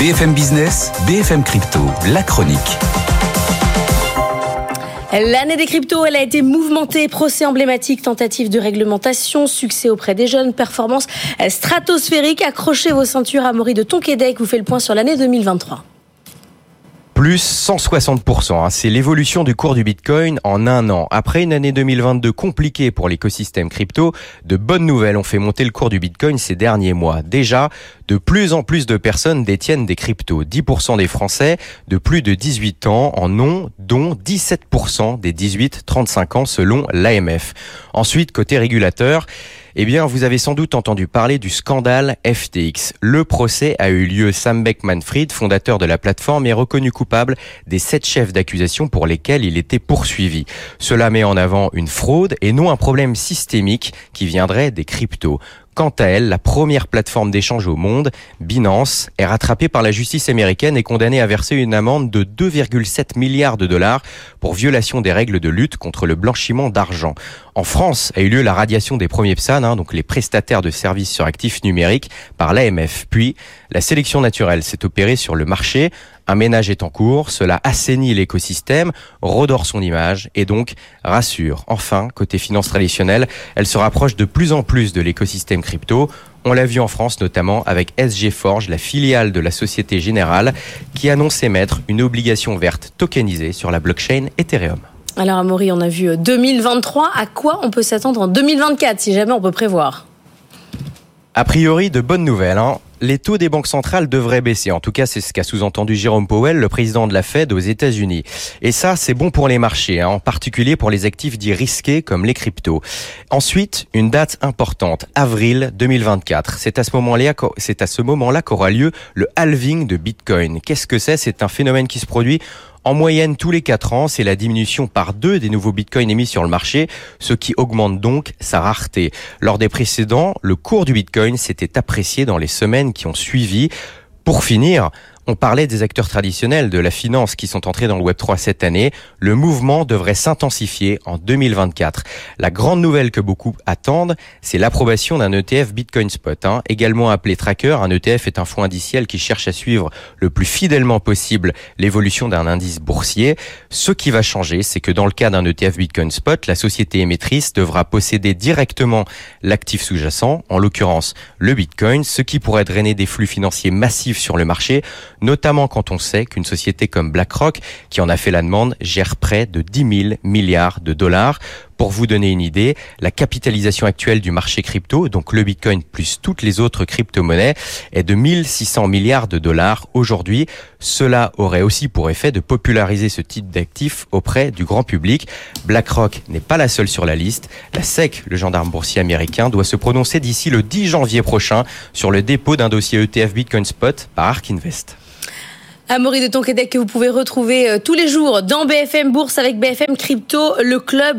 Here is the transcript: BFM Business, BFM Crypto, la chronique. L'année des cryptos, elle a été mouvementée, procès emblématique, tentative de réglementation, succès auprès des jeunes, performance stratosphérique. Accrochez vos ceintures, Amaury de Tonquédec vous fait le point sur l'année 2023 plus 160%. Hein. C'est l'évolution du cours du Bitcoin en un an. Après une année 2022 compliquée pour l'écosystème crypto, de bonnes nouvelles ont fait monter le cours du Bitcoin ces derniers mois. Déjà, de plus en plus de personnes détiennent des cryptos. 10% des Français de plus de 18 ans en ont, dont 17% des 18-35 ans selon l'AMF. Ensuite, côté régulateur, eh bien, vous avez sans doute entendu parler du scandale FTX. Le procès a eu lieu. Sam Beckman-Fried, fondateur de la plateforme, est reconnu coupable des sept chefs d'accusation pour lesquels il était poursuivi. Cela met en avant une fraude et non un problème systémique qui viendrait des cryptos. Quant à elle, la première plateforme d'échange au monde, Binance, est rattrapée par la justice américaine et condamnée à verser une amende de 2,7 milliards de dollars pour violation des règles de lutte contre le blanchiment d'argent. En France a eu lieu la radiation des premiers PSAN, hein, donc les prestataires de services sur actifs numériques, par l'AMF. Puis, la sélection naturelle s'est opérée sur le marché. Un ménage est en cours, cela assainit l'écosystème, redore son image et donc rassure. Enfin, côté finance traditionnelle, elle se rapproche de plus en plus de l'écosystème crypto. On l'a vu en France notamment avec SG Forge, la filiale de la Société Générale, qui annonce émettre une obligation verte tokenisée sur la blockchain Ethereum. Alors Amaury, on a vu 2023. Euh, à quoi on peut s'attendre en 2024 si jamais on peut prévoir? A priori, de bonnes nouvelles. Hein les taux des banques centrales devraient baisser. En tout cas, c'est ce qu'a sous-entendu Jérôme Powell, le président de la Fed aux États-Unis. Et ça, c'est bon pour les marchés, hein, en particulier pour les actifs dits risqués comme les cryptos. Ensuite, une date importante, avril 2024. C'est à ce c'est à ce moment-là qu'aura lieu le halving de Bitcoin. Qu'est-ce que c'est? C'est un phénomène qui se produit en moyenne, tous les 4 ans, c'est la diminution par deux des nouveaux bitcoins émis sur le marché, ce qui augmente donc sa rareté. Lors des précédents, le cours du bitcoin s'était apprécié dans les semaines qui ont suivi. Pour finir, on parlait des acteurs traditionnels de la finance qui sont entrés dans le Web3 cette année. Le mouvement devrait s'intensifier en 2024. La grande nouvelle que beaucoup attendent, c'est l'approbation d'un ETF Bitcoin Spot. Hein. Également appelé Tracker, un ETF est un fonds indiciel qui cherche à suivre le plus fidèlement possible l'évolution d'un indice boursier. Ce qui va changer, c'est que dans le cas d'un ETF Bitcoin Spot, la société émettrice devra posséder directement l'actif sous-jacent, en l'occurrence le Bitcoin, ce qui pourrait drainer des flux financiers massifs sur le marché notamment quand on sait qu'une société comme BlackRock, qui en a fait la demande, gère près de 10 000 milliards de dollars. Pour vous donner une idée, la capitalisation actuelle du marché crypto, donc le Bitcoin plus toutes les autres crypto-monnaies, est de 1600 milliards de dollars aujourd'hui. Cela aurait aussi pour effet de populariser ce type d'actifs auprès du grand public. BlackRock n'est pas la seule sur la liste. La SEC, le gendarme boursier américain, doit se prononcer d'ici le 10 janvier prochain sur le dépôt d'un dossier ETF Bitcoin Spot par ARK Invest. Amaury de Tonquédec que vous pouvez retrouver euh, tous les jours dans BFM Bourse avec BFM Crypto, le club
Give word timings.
BFM 0.00 0.32
Business, 0.32 0.92
BFM 1.06 1.44
Crypto, 1.44 1.78
la 2.14 2.22
chronique. 2.22 2.56
L'année 5.12 5.58
des 5.58 5.66
cryptos, 5.66 6.06
elle 6.06 6.16
a 6.16 6.22
été 6.22 6.40
mouvementée, 6.40 7.06
procès 7.06 7.44
emblématique, 7.44 8.00
tentative 8.00 8.48
de 8.48 8.58
réglementation, 8.58 9.46
succès 9.46 9.90
auprès 9.90 10.14
des 10.14 10.26
jeunes, 10.26 10.54
performance 10.54 11.06
stratosphérique. 11.50 12.40
Accrochez 12.40 12.92
vos 12.92 13.04
ceintures, 13.04 13.44
Amaury 13.44 13.74
de 13.74 13.82
Tonquédec 13.82 14.38
vous 14.38 14.46
fait 14.46 14.56
le 14.56 14.64
point 14.64 14.78
sur 14.78 14.94
l'année 14.94 15.18
2023 15.18 15.84
plus 17.20 17.68
160%. 17.68 18.54
Hein. 18.54 18.70
C'est 18.70 18.88
l'évolution 18.88 19.44
du 19.44 19.54
cours 19.54 19.74
du 19.74 19.84
Bitcoin 19.84 20.40
en 20.42 20.66
un 20.66 20.88
an. 20.88 21.06
Après 21.10 21.42
une 21.42 21.52
année 21.52 21.70
2022 21.70 22.32
compliquée 22.32 22.90
pour 22.90 23.10
l'écosystème 23.10 23.68
crypto, 23.68 24.14
de 24.46 24.56
bonnes 24.56 24.86
nouvelles 24.86 25.18
ont 25.18 25.22
fait 25.22 25.36
monter 25.36 25.64
le 25.64 25.70
cours 25.70 25.90
du 25.90 25.98
Bitcoin 25.98 26.38
ces 26.38 26.56
derniers 26.56 26.94
mois. 26.94 27.20
Déjà, 27.20 27.68
de 28.10 28.18
plus 28.18 28.54
en 28.54 28.64
plus 28.64 28.86
de 28.86 28.96
personnes 28.96 29.44
détiennent 29.44 29.86
des 29.86 29.94
cryptos. 29.94 30.42
10% 30.42 30.96
des 30.96 31.06
Français 31.06 31.58
de 31.86 31.96
plus 31.96 32.22
de 32.22 32.34
18 32.34 32.88
ans 32.88 33.12
en 33.16 33.38
ont, 33.38 33.70
dont 33.78 34.14
17% 34.14 35.20
des 35.20 35.32
18-35 35.32 36.38
ans 36.38 36.44
selon 36.44 36.88
l'AMF. 36.92 37.54
Ensuite, 37.94 38.32
côté 38.32 38.58
régulateur, 38.58 39.26
eh 39.76 39.84
bien, 39.84 40.06
vous 40.06 40.24
avez 40.24 40.38
sans 40.38 40.54
doute 40.54 40.74
entendu 40.74 41.06
parler 41.06 41.38
du 41.38 41.50
scandale 41.50 42.16
FTX. 42.26 42.94
Le 43.00 43.24
procès 43.24 43.76
a 43.78 43.90
eu 43.90 44.06
lieu. 44.06 44.32
Sam 44.32 44.64
Beckman-Fried, 44.64 45.30
fondateur 45.30 45.78
de 45.78 45.86
la 45.86 45.96
plateforme, 45.96 46.46
est 46.46 46.52
reconnu 46.52 46.90
coupable 46.90 47.36
des 47.68 47.78
sept 47.78 48.04
chefs 48.04 48.32
d'accusation 48.32 48.88
pour 48.88 49.06
lesquels 49.06 49.44
il 49.44 49.56
était 49.56 49.78
poursuivi. 49.78 50.46
Cela 50.80 51.10
met 51.10 51.22
en 51.22 51.36
avant 51.36 51.70
une 51.74 51.86
fraude 51.86 52.34
et 52.40 52.52
non 52.52 52.72
un 52.72 52.76
problème 52.76 53.14
systémique 53.14 53.92
qui 54.12 54.26
viendrait 54.26 54.72
des 54.72 54.84
cryptos. 54.84 55.38
Quant 55.80 55.94
à 55.98 56.04
elle, 56.04 56.28
la 56.28 56.36
première 56.36 56.88
plateforme 56.88 57.30
d'échange 57.30 57.66
au 57.66 57.74
monde, 57.74 58.10
Binance, 58.38 59.08
est 59.16 59.24
rattrapée 59.24 59.70
par 59.70 59.80
la 59.80 59.92
justice 59.92 60.28
américaine 60.28 60.76
et 60.76 60.82
condamnée 60.82 61.22
à 61.22 61.26
verser 61.26 61.56
une 61.56 61.72
amende 61.72 62.10
de 62.10 62.22
2,7 62.22 63.18
milliards 63.18 63.56
de 63.56 63.66
dollars 63.66 64.02
pour 64.40 64.52
violation 64.52 65.00
des 65.00 65.10
règles 65.10 65.40
de 65.40 65.48
lutte 65.48 65.78
contre 65.78 66.06
le 66.06 66.16
blanchiment 66.16 66.68
d'argent. 66.68 67.14
En 67.54 67.64
France 67.64 68.12
a 68.14 68.20
eu 68.20 68.28
lieu 68.28 68.42
la 68.42 68.52
radiation 68.52 68.98
des 68.98 69.08
premiers 69.08 69.34
PSAN, 69.34 69.64
hein, 69.64 69.74
donc 69.74 69.94
les 69.94 70.02
prestataires 70.02 70.60
de 70.60 70.68
services 70.68 71.08
sur 71.10 71.24
actifs 71.24 71.64
numériques, 71.64 72.10
par 72.36 72.52
l'AMF. 72.52 73.06
Puis, 73.08 73.34
la 73.70 73.80
sélection 73.80 74.20
naturelle 74.20 74.62
s'est 74.62 74.84
opérée 74.84 75.16
sur 75.16 75.34
le 75.34 75.46
marché. 75.46 75.92
Un 76.30 76.36
ménage 76.36 76.70
est 76.70 76.84
en 76.84 76.90
cours, 76.90 77.30
cela 77.30 77.58
assainit 77.64 78.14
l'écosystème, 78.14 78.92
redore 79.20 79.66
son 79.66 79.82
image 79.82 80.30
et 80.36 80.44
donc 80.44 80.74
rassure. 81.02 81.64
Enfin, 81.66 82.06
côté 82.14 82.38
finance 82.38 82.68
traditionnelle, 82.68 83.26
elle 83.56 83.66
se 83.66 83.76
rapproche 83.76 84.14
de 84.14 84.24
plus 84.24 84.52
en 84.52 84.62
plus 84.62 84.92
de 84.92 85.00
l'écosystème 85.00 85.60
crypto. 85.60 86.08
On 86.44 86.52
l'a 86.52 86.66
vu 86.66 86.78
en 86.78 86.86
France 86.86 87.20
notamment 87.20 87.64
avec 87.64 87.92
SG 87.98 88.30
Forge, 88.30 88.68
la 88.68 88.78
filiale 88.78 89.32
de 89.32 89.40
la 89.40 89.50
Société 89.50 89.98
Générale, 89.98 90.54
qui 90.94 91.10
annonce 91.10 91.42
émettre 91.42 91.80
une 91.88 92.00
obligation 92.00 92.56
verte 92.56 92.92
tokenisée 92.96 93.50
sur 93.50 93.72
la 93.72 93.80
blockchain 93.80 94.26
Ethereum. 94.38 94.78
Alors 95.16 95.38
Amaury, 95.38 95.72
on 95.72 95.80
a 95.80 95.88
vu 95.88 96.16
2023. 96.16 97.06
Euh, 97.06 97.22
à 97.22 97.26
quoi 97.26 97.58
on 97.64 97.70
peut 97.70 97.82
s'attendre 97.82 98.20
en 98.20 98.28
2024 98.28 99.00
si 99.00 99.14
jamais 99.14 99.32
on 99.32 99.40
peut 99.40 99.50
prévoir? 99.50 100.06
A 101.34 101.42
priori, 101.42 101.90
de 101.90 102.00
bonnes 102.00 102.24
nouvelles. 102.24 102.58
Hein 102.58 102.78
les 103.00 103.18
taux 103.18 103.38
des 103.38 103.48
banques 103.48 103.66
centrales 103.66 104.08
devraient 104.08 104.40
baisser. 104.40 104.70
En 104.70 104.80
tout 104.80 104.92
cas, 104.92 105.06
c'est 105.06 105.20
ce 105.20 105.32
qu'a 105.32 105.42
sous-entendu 105.42 105.96
Jérôme 105.96 106.26
Powell, 106.26 106.56
le 106.56 106.68
président 106.68 107.06
de 107.06 107.14
la 107.14 107.22
Fed 107.22 107.52
aux 107.52 107.58
États-Unis. 107.58 108.24
Et 108.62 108.72
ça, 108.72 108.96
c'est 108.96 109.14
bon 109.14 109.30
pour 109.30 109.48
les 109.48 109.58
marchés, 109.58 110.00
hein, 110.00 110.08
en 110.08 110.20
particulier 110.20 110.76
pour 110.76 110.90
les 110.90 111.06
actifs 111.06 111.38
dits 111.38 111.54
risqués 111.54 112.02
comme 112.02 112.24
les 112.24 112.34
cryptos. 112.34 112.82
Ensuite, 113.30 113.86
une 113.94 114.10
date 114.10 114.38
importante, 114.42 115.06
avril 115.14 115.72
2024. 115.74 116.58
C'est 116.58 116.78
à 116.78 116.84
ce 116.84 116.90
c'est 117.56 117.82
à 117.82 117.86
ce 117.86 118.02
moment-là 118.02 118.42
qu'aura 118.42 118.70
lieu 118.70 118.92
le 119.14 119.28
halving 119.36 119.86
de 119.86 119.96
Bitcoin. 119.96 120.60
Qu'est-ce 120.60 120.86
que 120.86 120.98
c'est? 120.98 121.16
C'est 121.16 121.42
un 121.42 121.48
phénomène 121.48 121.88
qui 121.88 121.98
se 121.98 122.06
produit 122.06 122.40
en 122.84 122.94
moyenne, 122.94 123.36
tous 123.36 123.50
les 123.50 123.60
4 123.60 123.92
ans, 123.92 124.08
c'est 124.08 124.24
la 124.24 124.36
diminution 124.36 124.86
par 124.86 125.12
deux 125.12 125.38
des 125.38 125.50
nouveaux 125.50 125.72
bitcoins 125.72 126.10
émis 126.10 126.26
sur 126.26 126.42
le 126.42 126.48
marché, 126.48 126.88
ce 127.18 127.34
qui 127.34 127.52
augmente 127.58 128.00
donc 128.00 128.32
sa 128.40 128.60
rareté. 128.60 129.10
Lors 129.40 129.58
des 129.58 129.68
précédents, 129.68 130.34
le 130.40 130.56
cours 130.56 130.86
du 130.86 130.94
bitcoin 130.94 131.36
s'était 131.36 131.76
apprécié 131.76 132.24
dans 132.24 132.38
les 132.38 132.46
semaines 132.46 132.94
qui 132.94 133.06
ont 133.06 133.14
suivi. 133.14 133.68
Pour 134.24 134.44
finir, 134.44 134.90
on 135.26 135.36
parlait 135.36 135.66
des 135.66 135.82
acteurs 135.82 136.08
traditionnels 136.08 136.70
de 136.70 136.78
la 136.78 136.90
finance 136.90 137.36
qui 137.36 137.46
sont 137.46 137.68
entrés 137.68 137.86
dans 137.86 137.98
le 137.98 138.04
Web3 138.04 138.36
cette 138.38 138.64
année. 138.64 138.90
Le 139.18 139.34
mouvement 139.34 139.84
devrait 139.84 140.14
s'intensifier 140.14 140.98
en 141.04 141.18
2024. 141.18 142.04
La 142.38 142.50
grande 142.50 142.80
nouvelle 142.80 143.10
que 143.10 143.20
beaucoup 143.20 143.54
attendent, 143.66 144.16
c'est 144.40 144.58
l'approbation 144.58 145.18
d'un 145.18 145.32
ETF 145.32 145.72
Bitcoin 145.72 146.08
Spot. 146.08 146.44
Hein. 146.44 146.62
Également 146.68 147.10
appelé 147.10 147.36
Tracker, 147.36 147.78
un 147.82 147.90
ETF 147.90 148.26
est 148.26 148.38
un 148.38 148.44
fonds 148.44 148.62
indiciel 148.62 149.06
qui 149.06 149.18
cherche 149.18 149.46
à 149.46 149.52
suivre 149.52 149.90
le 150.16 150.30
plus 150.30 150.46
fidèlement 150.46 151.00
possible 151.00 151.52
l'évolution 151.78 152.28
d'un 152.28 152.46
indice 152.46 152.80
boursier. 152.80 153.36
Ce 153.68 153.92
qui 153.92 154.10
va 154.10 154.22
changer, 154.22 154.62
c'est 154.62 154.80
que 154.80 154.90
dans 154.90 155.06
le 155.06 155.12
cas 155.12 155.30
d'un 155.30 155.44
ETF 155.44 155.76
Bitcoin 155.76 156.10
Spot, 156.10 156.46
la 156.46 156.54
société 156.54 157.00
émettrice 157.00 157.52
devra 157.52 157.84
posséder 157.84 158.34
directement 158.34 159.04
l'actif 159.42 159.82
sous-jacent, 159.82 160.42
en 160.48 160.58
l'occurrence 160.58 161.14
le 161.38 161.54
Bitcoin, 161.54 162.04
ce 162.04 162.22
qui 162.22 162.40
pourrait 162.40 162.64
drainer 162.64 162.94
des 162.94 163.06
flux 163.06 163.26
financiers 163.26 163.70
massifs 163.70 164.18
sur 164.18 164.36
le 164.36 164.44
marché 164.44 164.82
notamment 165.22 165.68
quand 165.68 165.90
on 165.90 165.98
sait 165.98 166.26
qu'une 166.26 166.44
société 166.44 166.88
comme 166.88 167.12
BlackRock, 167.12 167.60
qui 167.90 168.00
en 168.00 168.08
a 168.08 168.16
fait 168.16 168.30
la 168.30 168.42
demande, 168.42 168.76
gère 168.80 169.16
près 169.16 169.46
de 169.46 169.62
10 169.62 170.02
000 170.02 170.14
milliards 170.22 170.80
de 170.80 170.92
dollars. 170.92 171.38
Pour 171.80 171.90
vous 171.90 172.06
donner 172.06 172.28
une 172.28 172.42
idée, 172.42 172.76
la 173.00 173.10
capitalisation 173.10 173.86
actuelle 173.86 174.20
du 174.20 174.30
marché 174.30 174.60
crypto, 174.60 175.08
donc 175.08 175.32
le 175.32 175.42
Bitcoin 175.44 175.82
plus 175.82 176.18
toutes 176.20 176.42
les 176.42 176.60
autres 176.60 176.84
crypto-monnaies, 176.84 177.54
est 177.92 178.02
de 178.02 178.14
1600 178.14 178.86
milliards 178.86 179.28
de 179.28 179.38
dollars 179.38 179.86
aujourd'hui. 179.94 180.44
Cela 180.78 181.32
aurait 181.38 181.62
aussi 181.62 181.88
pour 181.88 182.10
effet 182.10 182.32
de 182.32 182.40
populariser 182.40 183.08
ce 183.08 183.22
type 183.22 183.48
d'actifs 183.48 184.06
auprès 184.12 184.50
du 184.50 184.66
grand 184.66 184.82
public. 184.82 185.26
BlackRock 185.64 186.20
n'est 186.28 186.40
pas 186.40 186.58
la 186.58 186.68
seule 186.68 186.86
sur 186.86 187.06
la 187.06 187.16
liste. 187.16 187.48
La 187.72 187.82
SEC, 187.82 188.24
le 188.26 188.36
gendarme 188.36 188.68
boursier 188.68 189.00
américain, 189.00 189.48
doit 189.48 189.64
se 189.64 189.76
prononcer 189.76 190.20
d'ici 190.20 190.50
le 190.50 190.62
10 190.62 190.86
janvier 190.86 191.22
prochain 191.22 191.64
sur 191.94 192.10
le 192.10 192.20
dépôt 192.20 192.56
d'un 192.56 192.68
dossier 192.68 193.02
ETF 193.02 193.32
Bitcoin 193.32 193.64
Spot 193.64 194.06
par 194.14 194.26
ARK 194.26 194.50
Invest. 194.50 194.98
Amaury 195.92 196.20
de 196.20 196.28
Tonquédec 196.28 196.70
que 196.70 196.78
vous 196.78 196.86
pouvez 196.86 197.08
retrouver 197.08 197.68
euh, 197.68 197.78
tous 197.84 197.94
les 197.94 198.06
jours 198.06 198.42
dans 198.42 198.64
BFM 198.64 199.10
Bourse 199.10 199.38
avec 199.38 199.58
BFM 199.58 199.96
Crypto, 199.96 200.54
le 200.62 200.78
club 200.78 201.18